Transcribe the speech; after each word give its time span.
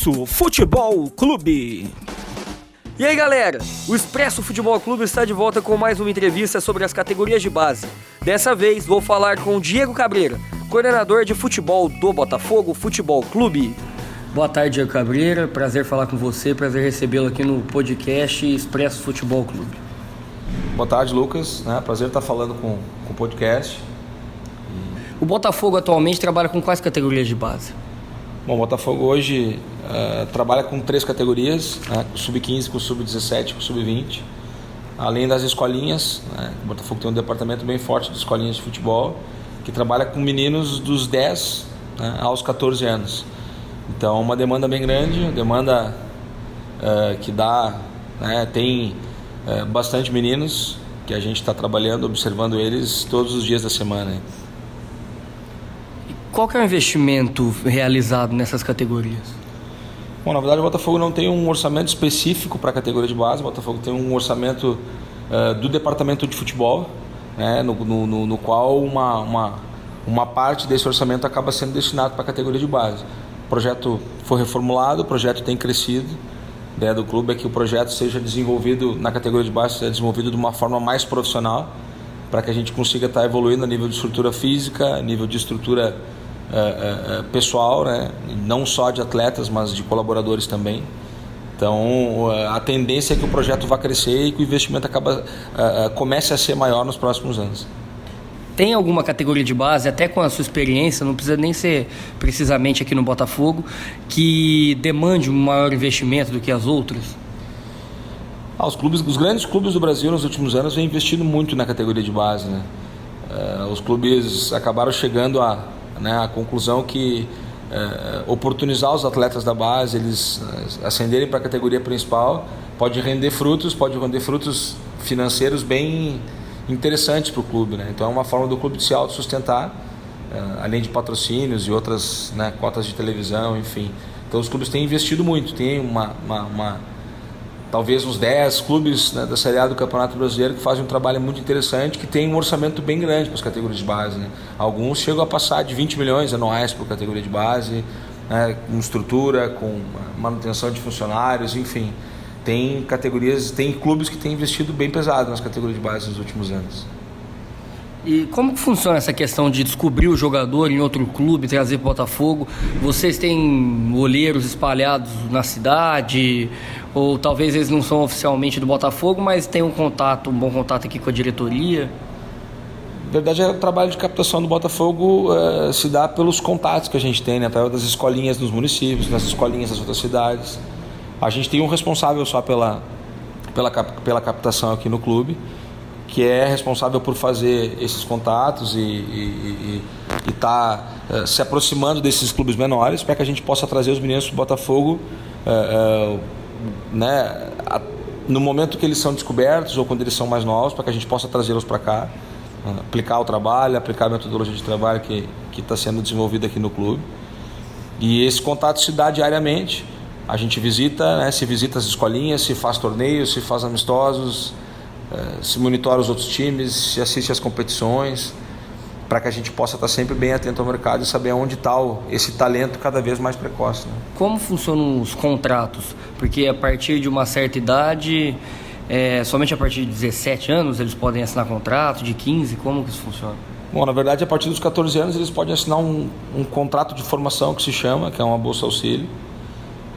Expresso 0.00 0.24
Futebol 0.24 1.10
Clube. 1.10 1.90
E 2.98 3.04
aí 3.04 3.14
galera, 3.14 3.58
o 3.86 3.94
Expresso 3.94 4.42
Futebol 4.42 4.80
Clube 4.80 5.04
está 5.04 5.26
de 5.26 5.34
volta 5.34 5.60
com 5.60 5.76
mais 5.76 6.00
uma 6.00 6.10
entrevista 6.10 6.58
sobre 6.58 6.84
as 6.84 6.92
categorias 6.94 7.42
de 7.42 7.50
base. 7.50 7.86
Dessa 8.22 8.54
vez 8.54 8.86
vou 8.86 9.02
falar 9.02 9.38
com 9.40 9.60
Diego 9.60 9.92
Cabreira, 9.92 10.40
coordenador 10.70 11.26
de 11.26 11.34
futebol 11.34 11.90
do 11.90 12.14
Botafogo 12.14 12.72
Futebol 12.72 13.22
Clube. 13.24 13.76
Boa 14.32 14.48
tarde, 14.48 14.76
Diego 14.76 14.90
Cabreira. 14.90 15.46
Prazer 15.46 15.84
falar 15.84 16.06
com 16.06 16.16
você, 16.16 16.54
prazer 16.54 16.82
recebê-lo 16.82 17.26
aqui 17.28 17.44
no 17.44 17.60
podcast 17.60 18.54
Expresso 18.54 19.02
Futebol 19.02 19.44
Clube. 19.44 19.76
Boa 20.76 20.88
tarde, 20.88 21.12
Lucas. 21.12 21.62
É, 21.66 21.78
prazer 21.82 22.06
estar 22.06 22.22
falando 22.22 22.54
com, 22.54 22.78
com 23.06 23.12
o 23.12 23.14
podcast. 23.14 23.78
O 25.20 25.26
Botafogo 25.26 25.76
atualmente 25.76 26.18
trabalha 26.18 26.48
com 26.48 26.62
quais 26.62 26.80
categorias 26.80 27.28
de 27.28 27.34
base? 27.34 27.74
Bom, 28.46 28.54
o 28.54 28.56
Botafogo 28.56 29.04
hoje 29.04 29.58
uh, 29.84 30.24
trabalha 30.32 30.62
com 30.62 30.80
três 30.80 31.04
categorias, 31.04 31.78
né, 31.90 32.06
com 32.10 32.16
sub-15, 32.16 32.70
com 32.70 32.78
sub-17, 32.78 33.52
com 33.52 33.60
sub-20. 33.60 34.22
Além 34.96 35.28
das 35.28 35.42
escolinhas, 35.42 36.22
né, 36.34 36.50
o 36.64 36.68
Botafogo 36.68 36.98
tem 37.02 37.10
um 37.10 37.12
departamento 37.12 37.66
bem 37.66 37.76
forte 37.76 38.10
de 38.10 38.16
escolinhas 38.16 38.56
de 38.56 38.62
futebol, 38.62 39.18
que 39.62 39.70
trabalha 39.70 40.06
com 40.06 40.18
meninos 40.18 40.78
dos 40.78 41.06
10 41.06 41.66
né, 41.98 42.16
aos 42.18 42.40
14 42.40 42.82
anos. 42.86 43.26
Então, 43.90 44.18
uma 44.18 44.34
demanda 44.34 44.66
bem 44.66 44.80
grande, 44.80 45.30
demanda 45.32 45.94
uh, 46.80 47.18
que 47.18 47.30
dá, 47.30 47.78
né, 48.18 48.46
tem 48.50 48.96
uh, 49.46 49.66
bastante 49.66 50.10
meninos 50.10 50.78
que 51.06 51.12
a 51.12 51.20
gente 51.20 51.42
está 51.42 51.52
trabalhando, 51.52 52.04
observando 52.04 52.58
eles 52.58 53.04
todos 53.04 53.34
os 53.34 53.44
dias 53.44 53.62
da 53.62 53.68
semana. 53.68 54.12
Qual 56.32 56.46
que 56.46 56.56
é 56.56 56.60
o 56.60 56.64
investimento 56.64 57.52
realizado 57.64 58.32
nessas 58.32 58.62
categorias? 58.62 59.34
Bom, 60.24 60.32
na 60.32 60.38
verdade 60.38 60.60
o 60.60 60.62
Botafogo 60.62 60.96
não 60.96 61.10
tem 61.10 61.28
um 61.28 61.48
orçamento 61.48 61.88
específico 61.88 62.56
para 62.56 62.70
a 62.70 62.72
categoria 62.72 63.08
de 63.08 63.14
base, 63.14 63.40
o 63.40 63.44
Botafogo 63.44 63.80
tem 63.82 63.92
um 63.92 64.14
orçamento 64.14 64.78
uh, 65.28 65.54
do 65.60 65.68
departamento 65.68 66.28
de 66.28 66.36
futebol, 66.36 66.88
né, 67.36 67.64
no, 67.64 67.74
no, 67.84 68.26
no 68.26 68.38
qual 68.38 68.78
uma, 68.78 69.18
uma, 69.18 69.54
uma 70.06 70.24
parte 70.24 70.68
desse 70.68 70.86
orçamento 70.86 71.26
acaba 71.26 71.50
sendo 71.50 71.72
destinado 71.72 72.14
para 72.14 72.22
a 72.22 72.26
categoria 72.26 72.60
de 72.60 72.66
base. 72.66 73.02
O 73.46 73.48
projeto 73.48 73.98
foi 74.22 74.38
reformulado, 74.38 75.02
o 75.02 75.04
projeto 75.04 75.42
tem 75.42 75.56
crescido, 75.56 76.06
a 76.74 76.76
ideia 76.76 76.94
do 76.94 77.02
clube 77.02 77.32
é 77.32 77.34
que 77.34 77.46
o 77.46 77.50
projeto 77.50 77.88
seja 77.88 78.20
desenvolvido 78.20 78.94
na 78.94 79.10
categoria 79.10 79.44
de 79.44 79.50
base, 79.50 79.80
seja 79.80 79.90
desenvolvido 79.90 80.30
de 80.30 80.36
uma 80.36 80.52
forma 80.52 80.78
mais 80.78 81.04
profissional, 81.04 81.70
para 82.30 82.40
que 82.40 82.50
a 82.50 82.54
gente 82.54 82.72
consiga 82.72 83.06
estar 83.06 83.24
evoluindo 83.24 83.64
a 83.64 83.66
nível 83.66 83.88
de 83.88 83.96
estrutura 83.96 84.32
física, 84.32 84.94
a 84.94 85.02
nível 85.02 85.26
de 85.26 85.36
estrutura 85.36 85.96
é, 86.52 86.58
é, 86.58 87.18
é, 87.18 87.22
pessoal, 87.32 87.84
né? 87.84 88.10
não 88.44 88.66
só 88.66 88.90
de 88.90 89.00
atletas, 89.00 89.48
mas 89.48 89.74
de 89.74 89.82
colaboradores 89.84 90.46
também. 90.46 90.82
Então, 91.56 92.30
a 92.48 92.58
tendência 92.58 93.12
é 93.12 93.16
que 93.16 93.24
o 93.24 93.28
projeto 93.28 93.66
vá 93.66 93.76
crescer 93.76 94.24
e 94.24 94.32
que 94.32 94.40
o 94.40 94.42
investimento 94.42 94.86
acaba, 94.86 95.22
comece 95.94 96.32
a 96.32 96.38
ser 96.38 96.54
maior 96.54 96.86
nos 96.86 96.96
próximos 96.96 97.38
anos. 97.38 97.66
Tem 98.56 98.72
alguma 98.72 99.04
categoria 99.04 99.44
de 99.44 99.52
base, 99.52 99.86
até 99.86 100.08
com 100.08 100.22
a 100.22 100.30
sua 100.30 100.40
experiência, 100.40 101.04
não 101.04 101.14
precisa 101.14 101.36
nem 101.36 101.52
ser 101.52 101.86
precisamente 102.18 102.82
aqui 102.82 102.94
no 102.94 103.02
Botafogo, 103.02 103.62
que 104.08 104.74
demande 104.76 105.28
um 105.28 105.34
maior 105.34 105.70
investimento 105.70 106.32
do 106.32 106.40
que 106.40 106.50
as 106.50 106.64
outras? 106.64 107.14
Ah, 108.58 108.66
os, 108.66 108.74
clubes, 108.74 109.02
os 109.06 109.18
grandes 109.18 109.44
clubes 109.44 109.74
do 109.74 109.80
Brasil 109.80 110.10
nos 110.10 110.24
últimos 110.24 110.54
anos 110.54 110.74
vêm 110.74 110.86
investindo 110.86 111.24
muito 111.24 111.54
na 111.54 111.66
categoria 111.66 112.02
de 112.02 112.10
base. 112.10 112.48
Né? 112.48 112.62
os 113.70 113.80
clubes 113.80 114.52
acabaram 114.52 114.90
chegando 114.90 115.40
a, 115.40 115.64
né, 116.00 116.18
a 116.22 116.28
conclusão 116.28 116.82
que 116.82 117.28
é, 117.70 118.24
oportunizar 118.26 118.92
os 118.94 119.04
atletas 119.04 119.44
da 119.44 119.54
base, 119.54 119.96
eles 119.96 120.42
é, 120.82 120.86
ascenderem 120.86 121.28
para 121.28 121.38
a 121.38 121.42
categoria 121.42 121.80
principal, 121.80 122.48
pode 122.76 123.00
render 123.00 123.30
frutos, 123.30 123.74
pode 123.74 123.98
render 123.98 124.20
frutos 124.20 124.74
financeiros 125.00 125.62
bem 125.62 126.20
interessantes 126.68 127.30
para 127.30 127.40
o 127.40 127.44
clube. 127.44 127.76
Né? 127.76 127.88
Então 127.90 128.08
é 128.08 128.10
uma 128.10 128.24
forma 128.24 128.48
do 128.48 128.56
clube 128.56 128.76
de 128.76 128.82
se 128.82 128.92
autossustentar, 128.92 129.72
é, 130.32 130.64
além 130.64 130.82
de 130.82 130.88
patrocínios 130.88 131.66
e 131.66 131.70
outras 131.70 132.32
né, 132.34 132.52
cotas 132.58 132.86
de 132.86 132.94
televisão, 132.94 133.56
enfim. 133.56 133.90
Então 134.28 134.40
os 134.40 134.48
clubes 134.48 134.68
têm 134.68 134.84
investido 134.84 135.22
muito, 135.22 135.54
tem 135.54 135.80
uma, 135.80 136.14
uma, 136.24 136.42
uma 136.42 136.80
talvez 137.70 138.04
uns 138.04 138.18
10 138.18 138.60
clubes 138.62 139.12
né, 139.12 139.24
da 139.26 139.36
Série 139.36 139.58
A 139.58 139.66
do 139.66 139.74
Campeonato 139.74 140.16
Brasileiro 140.16 140.54
que 140.54 140.60
fazem 140.60 140.82
um 140.82 140.86
trabalho 140.86 141.20
muito 141.20 141.40
interessante, 141.40 141.98
que 141.98 142.06
tem 142.06 142.28
um 142.28 142.36
orçamento 142.36 142.82
bem 142.82 142.98
grande 142.98 143.26
para 143.26 143.34
as 143.34 143.42
categorias 143.42 143.78
de 143.78 143.84
base. 143.84 144.18
Né? 144.18 144.28
Alguns 144.58 144.98
chegam 144.98 145.22
a 145.22 145.26
passar 145.26 145.62
de 145.62 145.74
20 145.74 145.98
milhões 145.98 146.34
anuais 146.34 146.72
por 146.72 146.86
categoria 146.86 147.22
de 147.22 147.28
base, 147.28 147.84
né, 148.28 148.56
com 148.68 148.78
estrutura, 148.78 149.48
com 149.48 149.80
manutenção 150.18 150.70
de 150.70 150.80
funcionários, 150.80 151.56
enfim. 151.56 151.92
Tem 152.44 152.82
categorias, 152.82 153.50
tem 153.50 153.72
clubes 153.72 154.08
que 154.08 154.16
têm 154.16 154.32
investido 154.32 154.72
bem 154.72 154.90
pesado 154.90 155.30
nas 155.30 155.40
categorias 155.40 155.76
de 155.78 155.84
base 155.84 156.08
nos 156.08 156.18
últimos 156.18 156.50
anos. 156.50 156.86
E 158.04 158.24
como 158.30 158.56
funciona 158.56 158.96
essa 158.96 159.12
questão 159.12 159.50
de 159.50 159.62
descobrir 159.62 160.08
o 160.08 160.16
jogador 160.16 160.70
em 160.70 160.80
outro 160.80 161.04
clube, 161.06 161.46
trazer 161.46 161.76
para 161.76 161.84
o 161.84 161.88
Botafogo? 161.90 162.48
Vocês 162.80 163.18
têm 163.18 163.92
olheiros 163.94 164.46
espalhados 164.46 165.10
na 165.30 165.42
cidade? 165.42 166.48
Ou 166.94 167.18
talvez 167.18 167.54
eles 167.54 167.68
não 167.68 167.82
são 167.82 168.02
oficialmente 168.02 168.58
do 168.58 168.64
Botafogo, 168.64 169.20
mas 169.20 169.46
têm 169.46 169.62
um 169.62 169.70
contato, 169.70 170.30
um 170.30 170.32
bom 170.32 170.50
contato 170.50 170.86
aqui 170.86 170.98
com 170.98 171.10
a 171.10 171.12
diretoria? 171.12 171.90
Na 173.04 173.12
verdade, 173.12 173.42
é 173.42 173.48
o 173.48 173.54
trabalho 173.54 173.90
de 173.90 173.98
captação 173.98 174.40
do 174.40 174.48
Botafogo 174.48 175.34
é, 175.34 175.72
se 175.72 175.88
dá 175.88 176.08
pelos 176.08 176.40
contatos 176.40 176.88
que 176.88 176.96
a 176.96 177.00
gente 177.00 177.22
tem, 177.22 177.38
né? 177.38 177.46
através 177.46 177.72
das 177.72 177.82
escolinhas 177.82 178.38
nos 178.38 178.50
municípios, 178.50 179.08
das 179.08 179.24
escolinhas 179.24 179.68
das 179.68 179.78
outras 179.78 179.98
cidades. 179.98 180.58
A 181.20 181.28
gente 181.28 181.50
tem 181.50 181.60
um 181.60 181.66
responsável 181.66 182.24
só 182.24 182.40
pela, 182.40 182.82
pela, 183.54 183.70
pela 183.70 184.20
captação 184.22 184.72
aqui 184.72 184.88
no 184.88 184.98
clube 184.98 185.36
que 186.10 186.26
é 186.26 186.44
responsável 186.44 187.00
por 187.00 187.14
fazer 187.14 187.78
esses 187.80 188.04
contatos 188.04 188.74
e 188.76 189.80
estar 190.28 190.78
tá, 191.08 191.22
uh, 191.22 191.26
se 191.26 191.40
aproximando 191.40 192.00
desses 192.00 192.32
clubes 192.32 192.56
menores 192.56 193.02
para 193.02 193.14
que 193.14 193.22
a 193.22 193.24
gente 193.24 193.40
possa 193.40 193.66
trazer 193.66 193.92
os 193.92 194.00
meninos 194.00 194.28
do 194.28 194.34
Botafogo 194.34 194.98
uh, 195.46 196.16
uh, 196.16 196.20
né, 196.92 197.48
a, 197.64 197.80
no 198.28 198.40
momento 198.40 198.76
que 198.76 198.84
eles 198.84 198.98
são 198.98 199.14
descobertos 199.14 199.78
ou 199.78 199.84
quando 199.84 200.02
eles 200.02 200.14
são 200.14 200.26
mais 200.26 200.44
novos, 200.44 200.74
para 200.74 200.84
que 200.84 200.90
a 200.90 200.92
gente 200.92 201.06
possa 201.06 201.26
trazê-los 201.26 201.64
para 201.64 201.78
cá, 201.78 202.08
aplicar 202.78 203.18
o 203.18 203.24
trabalho, 203.24 203.76
aplicar 203.76 204.06
a 204.06 204.10
metodologia 204.10 204.54
de 204.54 204.62
trabalho 204.62 205.00
que 205.00 205.26
está 205.56 205.76
sendo 205.76 206.02
desenvolvida 206.02 206.46
aqui 206.46 206.58
no 206.58 206.70
clube. 206.70 207.02
E 207.98 208.24
esse 208.24 208.40
contato 208.40 208.80
se 208.80 208.92
dá 208.92 209.10
diariamente. 209.10 209.84
A 210.28 210.36
gente 210.36 210.60
visita, 210.60 211.18
né, 211.18 211.30
se 211.30 211.44
visita 211.44 211.78
as 211.78 211.84
escolinhas, 211.84 212.42
se 212.42 212.54
faz 212.54 212.78
torneios, 212.78 213.32
se 213.32 213.40
faz 213.40 213.64
amistosos, 213.64 214.52
eh, 214.52 214.69
se 215.42 215.58
monitora 215.58 216.00
os 216.00 216.08
outros 216.08 216.28
times, 216.28 216.72
se 216.72 217.00
assiste 217.00 217.32
às 217.32 217.40
competições, 217.40 218.32
para 219.10 219.20
que 219.20 219.26
a 219.26 219.30
gente 219.32 219.50
possa 219.50 219.74
estar 219.74 219.88
sempre 219.88 220.14
bem 220.14 220.32
atento 220.32 220.62
ao 220.62 220.68
mercado 220.68 221.02
e 221.02 221.06
saber 221.06 221.32
onde 221.32 221.54
está 221.54 221.72
esse 222.10 222.30
talento 222.32 222.78
cada 222.78 223.02
vez 223.02 223.18
mais 223.18 223.34
precoce. 223.34 223.88
Né? 223.88 223.94
Como 224.14 224.38
funcionam 224.38 225.00
os 225.00 225.16
contratos? 225.16 225.96
Porque 226.16 226.46
a 226.46 226.54
partir 226.54 227.00
de 227.00 227.08
uma 227.08 227.26
certa 227.26 227.58
idade, 227.58 228.36
é, 228.88 229.24
somente 229.24 229.52
a 229.52 229.56
partir 229.56 229.80
de 229.80 229.86
17 229.86 230.52
anos 230.52 230.78
eles 230.78 230.94
podem 230.94 231.24
assinar 231.24 231.44
contrato, 231.44 232.04
de 232.04 232.14
15, 232.14 232.54
como 232.56 232.84
que 232.84 232.90
isso 232.90 233.00
funciona? 233.00 233.34
Bom, 233.72 233.84
na 233.84 233.90
verdade, 233.90 234.22
a 234.22 234.26
partir 234.28 234.48
dos 234.48 234.60
14 234.60 234.96
anos 235.00 235.16
eles 235.16 235.28
podem 235.28 235.54
assinar 235.54 235.80
um, 235.80 236.08
um 236.36 236.44
contrato 236.44 236.94
de 236.94 237.02
formação 237.02 237.52
que 237.52 237.64
se 237.64 237.72
chama, 237.72 238.12
que 238.12 238.22
é 238.22 238.24
uma 238.24 238.38
bolsa 238.38 238.64
auxílio, 238.64 239.08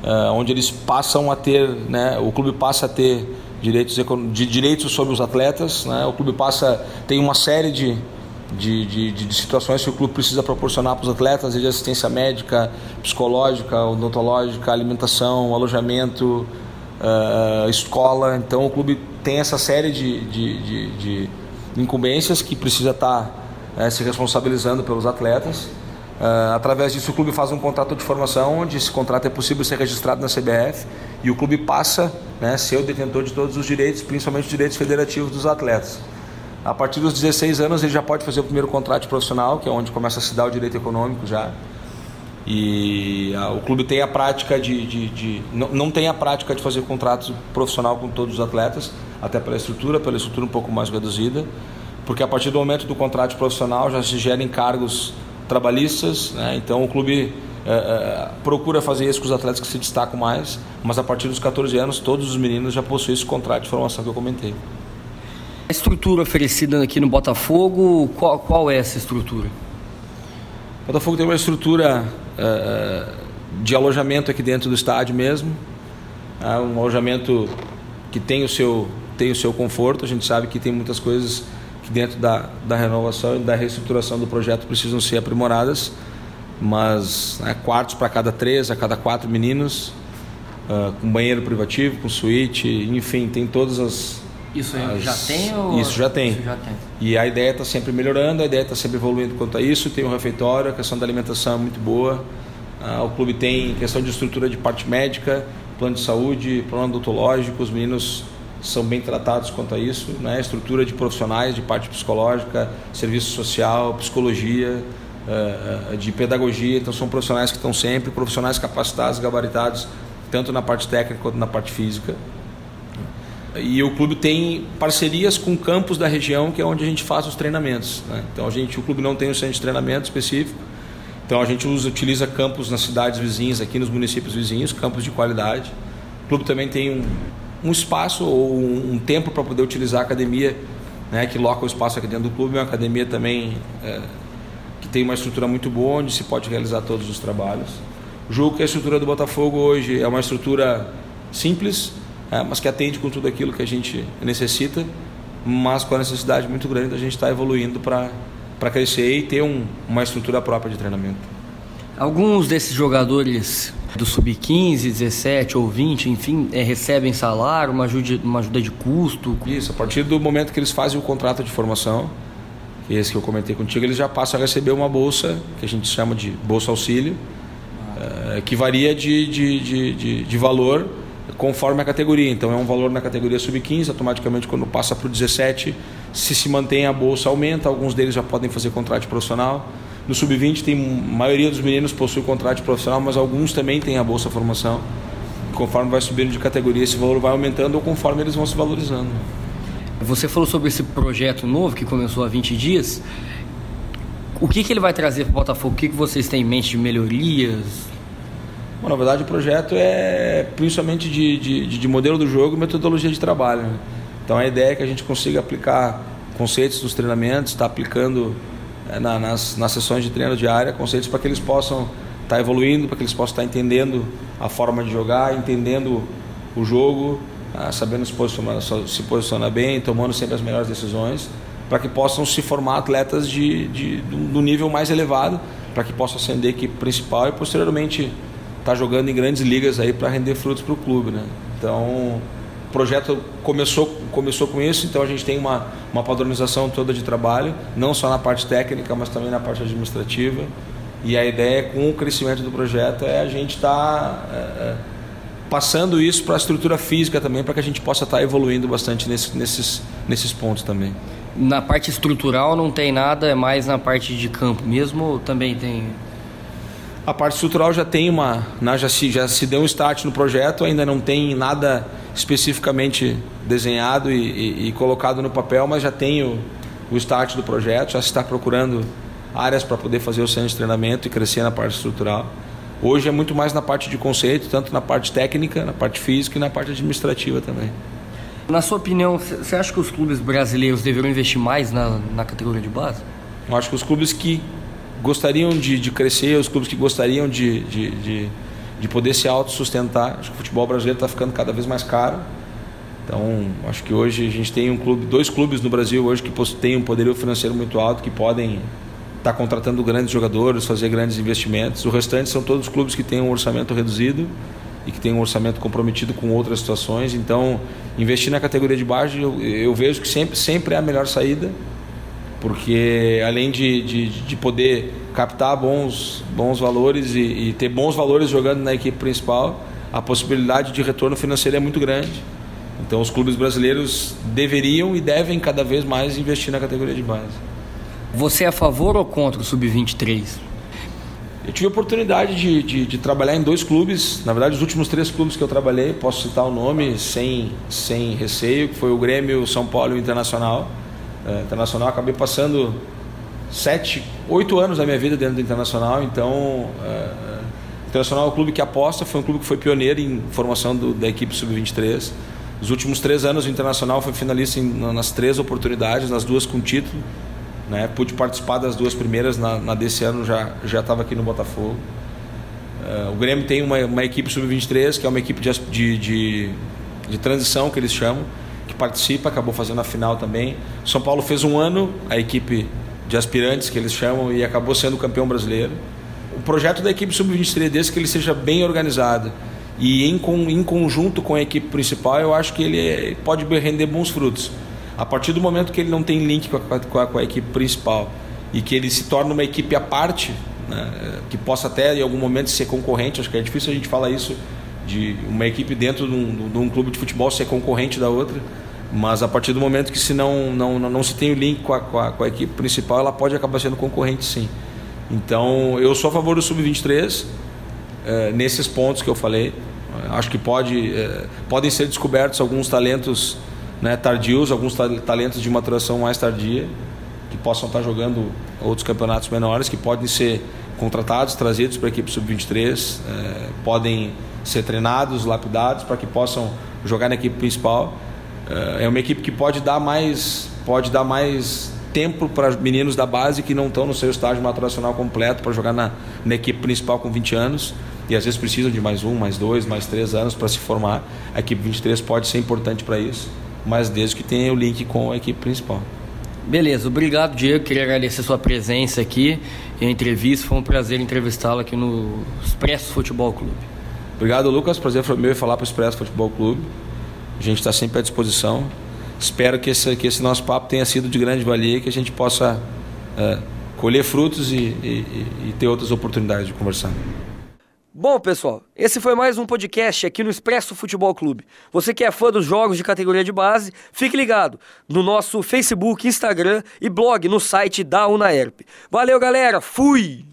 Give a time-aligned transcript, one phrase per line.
[0.02, 3.28] é, onde eles passam a ter, né, o clube passa a ter
[3.64, 5.86] direitos, de direitos sobre os atletas.
[5.86, 6.06] Né?
[6.06, 7.98] O clube passa tem uma série de,
[8.52, 12.70] de, de, de situações que o clube precisa proporcionar para os atletas, de assistência médica,
[13.02, 16.46] psicológica, odontológica, alimentação, alojamento,
[17.00, 18.36] uh, escola.
[18.36, 21.30] Então o clube tem essa série de, de, de,
[21.78, 23.32] incumbências que precisa estar
[23.78, 25.70] tá, uh, se responsabilizando pelos atletas.
[26.20, 29.64] Uh, através disso, o clube faz um contrato de formação, onde esse contrato é possível
[29.64, 30.86] ser registrado na CBF
[31.24, 34.50] e o clube passa né, a ser o detentor de todos os direitos, principalmente os
[34.50, 36.00] direitos federativos dos atletas.
[36.66, 39.72] A partir dos 16 anos, ele já pode fazer o primeiro contrato profissional, que é
[39.72, 41.52] onde começa a se dar o direito econômico já.
[42.46, 44.86] E a, o clube tem a prática de.
[44.86, 48.92] de, de não, não, tem a prática de fazer contratos profissional com todos os atletas,
[49.22, 51.46] até pela estrutura, pela estrutura um pouco mais reduzida,
[52.06, 55.14] porque a partir do momento do contrato profissional já se gerem encargos
[55.48, 56.56] trabalhistas, né?
[56.56, 57.34] então o clube
[57.66, 61.40] uh, procura fazer isso com os atletas que se destacam mais, mas a partir dos
[61.40, 64.54] 14 anos todos os meninos já possuem esse contrato de formação que eu comentei.
[65.68, 69.48] A estrutura oferecida aqui no Botafogo, qual, qual é essa estrutura?
[70.84, 72.06] O Botafogo tem uma estrutura
[72.38, 73.14] uh,
[73.64, 75.56] de alojamento aqui dentro do estádio mesmo,
[76.42, 77.48] uh, um alojamento
[78.12, 78.88] que tem o seu
[79.18, 80.06] tem o seu conforto.
[80.06, 81.44] A gente sabe que tem muitas coisas
[81.84, 85.92] que dentro da, da renovação e da reestruturação do projeto precisam ser aprimoradas,
[86.64, 89.90] mas né, quartos para cada três, a cada quatro meninos,
[90.70, 94.24] uh, com banheiro privativo, com suíte, enfim, tem todas as.
[94.56, 95.56] Isso as, já tem?
[95.56, 95.80] Ou...
[95.80, 96.32] Isso já tem.
[96.32, 96.74] Isso já tem.
[97.02, 99.90] E a ideia está sempre melhorando, a ideia está sempre evoluindo quanto a isso.
[99.90, 102.24] Tem um refeitório, a questão da alimentação é muito boa.
[102.82, 105.46] Uh, o clube tem questão de estrutura de parte médica,
[105.78, 108.24] plano de saúde, plano odontológico, os meninos
[108.62, 110.40] são bem tratados quanto a isso, né?
[110.40, 114.82] estrutura de profissionais de parte psicológica, serviço social, psicologia,
[115.98, 119.88] de pedagogia, então são profissionais que estão sempre, profissionais capacitados, gabaritados,
[120.30, 122.14] tanto na parte técnica quanto na parte física.
[123.56, 127.28] E o clube tem parcerias com campos da região, que é onde a gente faz
[127.28, 128.02] os treinamentos.
[128.10, 128.24] Né?
[128.34, 130.60] Então a gente, o clube não tem um centro de treinamento específico,
[131.26, 135.12] então a gente usa, utiliza campos nas cidades vizinhas, aqui nos municípios vizinhos, campos de
[135.12, 135.72] qualidade.
[136.26, 137.04] O clube também tem um,
[137.64, 140.58] um espaço ou um, um tempo para poder utilizar a academia,
[141.12, 142.58] né, que loca o espaço aqui dentro do clube.
[142.58, 144.02] É uma academia também é,
[144.84, 147.70] que tem uma estrutura muito boa, onde se pode realizar todos os trabalhos.
[148.30, 150.94] Julgo que a estrutura do Botafogo hoje é uma estrutura
[151.32, 151.94] simples,
[152.30, 154.86] é, mas que atende com tudo aquilo que a gente necessita,
[155.46, 158.12] mas com a necessidade muito grande da gente estar evoluindo para
[158.72, 161.18] crescer e ter um, uma estrutura própria de treinamento.
[161.98, 168.40] Alguns desses jogadores do sub-15, 17 ou 20, enfim, é, recebem salário, uma ajuda, uma
[168.40, 169.38] ajuda de custo?
[169.46, 172.10] Isso, a partir do momento que eles fazem o contrato de formação,
[172.90, 175.88] esse que eu comentei contigo, eles já passam a receber uma bolsa, que a gente
[175.88, 177.16] chama de bolsa auxílio,
[177.98, 178.42] ah.
[178.42, 180.88] que varia de, de, de, de, de valor
[181.38, 182.30] conforme a categoria.
[182.30, 185.74] Então é um valor na categoria sub-15, automaticamente quando passa para o 17,
[186.12, 189.70] se se mantém a bolsa aumenta, alguns deles já podem fazer contrato profissional.
[190.08, 194.04] No sub-20 tem a maioria dos meninos possui contrato profissional, mas alguns também têm a
[194.04, 194.82] bolsa formação.
[195.54, 199.10] Conforme vai subindo de categoria, esse valor vai aumentando ou conforme eles vão se valorizando.
[200.04, 203.02] Você falou sobre esse projeto novo que começou há 20 dias.
[204.42, 205.74] O que, que ele vai trazer para o Botafogo?
[205.74, 207.64] O que, que vocês têm em mente de melhorias?
[208.82, 213.10] Bom, na verdade, o projeto é principalmente de, de, de modelo do jogo e metodologia
[213.10, 213.62] de trabalho.
[213.62, 213.80] Né?
[214.26, 216.02] Então, a ideia é que a gente consiga aplicar
[216.38, 218.36] conceitos dos treinamentos, está aplicando
[218.90, 221.84] é, na, nas, nas sessões de treino diária, conceitos para que eles possam
[222.24, 224.06] estar tá evoluindo, para que eles possam estar tá entendendo
[224.38, 226.04] a forma de jogar, entendendo
[226.58, 227.22] o jogo,
[227.54, 231.30] ah, sabendo se posicionar, se posicionar bem, tomando sempre as melhores decisões,
[231.70, 235.40] para que possam se formar atletas de, de, do nível mais elevado,
[235.74, 238.04] para que possam ascender a equipe principal e posteriormente
[238.60, 241.24] estar tá jogando em grandes ligas aí para render frutos para o clube, né?
[241.58, 242.22] Então
[242.74, 247.54] projeto começou, começou com isso, então a gente tem uma, uma padronização toda de trabalho,
[247.78, 250.42] não só na parte técnica, mas também na parte administrativa.
[251.06, 254.76] E a ideia com o crescimento do projeto é a gente estar tá, é, é,
[255.54, 258.68] passando isso para a estrutura física também, para que a gente possa estar tá evoluindo
[258.68, 260.96] bastante nesse, nesses, nesses pontos também.
[261.38, 265.54] Na parte estrutural não tem nada, é mais na parte de campo mesmo ou também
[265.54, 265.92] tem
[267.06, 270.12] a parte estrutural já tem uma, né, já se já se deu um start no
[270.12, 275.92] projeto, ainda não tem nada especificamente desenhado e, e, e colocado no papel, mas já
[275.92, 276.40] tem o,
[276.90, 278.84] o start do projeto, já se está procurando
[279.36, 282.26] áreas para poder fazer o centro de treinamento e crescer na parte estrutural.
[282.82, 286.38] Hoje é muito mais na parte de conceito, tanto na parte técnica, na parte física
[286.38, 287.72] e na parte administrativa também.
[288.50, 292.62] Na sua opinião, você acha que os clubes brasileiros deveriam investir mais na, na categoria
[292.62, 293.02] de base?
[293.48, 294.42] Eu acho que os clubes que
[295.02, 298.30] gostariam de, de crescer, os clubes que gostariam de, de, de,
[298.82, 300.18] de poder se autossustentar.
[300.20, 302.20] Acho que o futebol brasileiro está ficando cada vez mais caro.
[303.06, 306.32] Então, acho que hoje a gente tem um clube, dois clubes no Brasil hoje que
[306.56, 308.62] têm um poderio financeiro muito alto, que podem
[309.24, 311.86] estar tá contratando grandes jogadores, fazer grandes investimentos.
[311.86, 314.28] O restante são todos clubes que têm um orçamento reduzido
[314.86, 317.14] e que têm um orçamento comprometido com outras situações.
[317.14, 317.60] Então,
[317.98, 321.50] investir na categoria de base, eu, eu vejo que sempre, sempre é a melhor saída
[322.44, 328.30] porque além de, de, de poder captar bons, bons valores e, e, ter bons valores
[328.30, 332.12] jogando na equipe principal, a possibilidade de retorno financeiro é muito grande.
[332.86, 337.53] Então os clubes brasileiros deveriam e devem cada vez mais investir na categoria de base.
[338.14, 340.38] Você é a favor ou contra o Sub-23?
[341.48, 344.88] Eu tive a oportunidade de, de, de, trabalhar em dois clubes, na verdade os últimos
[344.88, 348.98] três clubes que eu trabalhei, posso citar o nome sem, sem receio, que foi o
[349.00, 350.70] Grêmio, São Paulo e o Internacional.
[351.26, 352.76] É, internacional, acabei passando
[353.52, 357.44] sete, oito anos da minha vida dentro do Internacional, então uh,
[357.88, 360.94] Internacional é um clube que aposta, foi um clube que foi pioneiro em formação do,
[360.94, 362.12] da equipe sub-23.
[362.62, 366.62] Nos últimos três anos o Internacional foi finalista em, nas três oportunidades, nas duas com
[366.62, 367.02] título.
[367.70, 367.88] Né?
[367.96, 371.78] Pude participar das duas primeiras, na, na desse ano já estava aqui no Botafogo.
[372.84, 376.50] Uh, o Grêmio tem uma, uma equipe sub-23, que é uma equipe de, de, de,
[377.10, 378.24] de, transição, que eles chamam,
[378.68, 380.58] que participa, acabou fazendo a final também.
[380.86, 382.68] São Paulo fez um ano, a equipe
[383.08, 385.72] de aspirantes, que eles chamam, e acabou sendo campeão brasileiro.
[386.36, 389.32] O projeto da equipe sub-23 desse que ele seja bem organizado
[389.80, 394.10] e em, em conjunto com a equipe principal, eu acho que ele pode render bons
[394.10, 394.52] frutos.
[394.98, 397.24] A partir do momento que ele não tem link com a, com a, com a
[397.24, 398.12] equipe principal
[398.54, 400.32] e que ele se torna uma equipe à parte,
[400.70, 403.88] né, que possa até em algum momento ser concorrente, acho que é difícil a gente
[403.88, 404.36] falar isso
[404.86, 408.40] de uma equipe dentro de um, de um clube de futebol ser concorrente da outra,
[408.92, 411.62] mas a partir do momento que se não, não, não, não se tem o link
[411.64, 414.48] com a, com a, com a equipe principal, ela pode acabar sendo concorrente sim.
[415.10, 417.26] Então eu sou a favor do sub-23
[418.06, 419.54] é, nesses pontos que eu falei.
[420.10, 423.38] Acho que pode, é, podem ser descobertos alguns talentos
[423.84, 424.74] né, tardios, alguns
[425.06, 426.70] talentos de maturação mais tardia,
[427.30, 430.42] que possam estar jogando outros campeonatos menores, que podem ser
[430.78, 436.50] contratados, trazidos para a equipe sub-23, é, podem ser treinados, lapidados para que possam
[436.86, 437.94] jogar na equipe principal.
[438.50, 443.06] É, é uma equipe que pode dar mais, pode dar mais tempo para meninos da
[443.06, 445.92] base que não estão no seu estágio maturacional completo para jogar na,
[446.24, 447.74] na equipe principal com 20 anos
[448.08, 451.04] e às vezes precisam de mais um, mais dois, mais três anos para se formar.
[451.36, 453.30] A equipe 23 pode ser importante para isso,
[453.66, 455.82] mas desde que tenha o link com a equipe principal.
[456.46, 459.40] Beleza, obrigado Diego, queria agradecer a sua presença aqui
[459.80, 463.54] e a entrevista, foi um prazer entrevistá-lo aqui no Expresso Futebol Clube.
[464.18, 466.62] Obrigado Lucas, prazer foi meu falar para o Expresso Futebol Clube,
[467.40, 468.66] a gente está sempre à disposição,
[469.18, 471.92] espero que esse, que esse nosso papo tenha sido de grande valia e que a
[471.92, 472.62] gente possa
[473.18, 473.40] é,
[473.78, 476.92] colher frutos e, e, e ter outras oportunidades de conversar.
[477.96, 481.46] Bom, pessoal, esse foi mais um podcast aqui no Expresso Futebol Clube.
[481.72, 484.60] Você que é fã dos jogos de categoria de base, fique ligado
[484.90, 488.62] no nosso Facebook, Instagram e blog no site da Unaerp.
[488.90, 489.62] Valeu, galera.
[489.62, 490.26] Fui!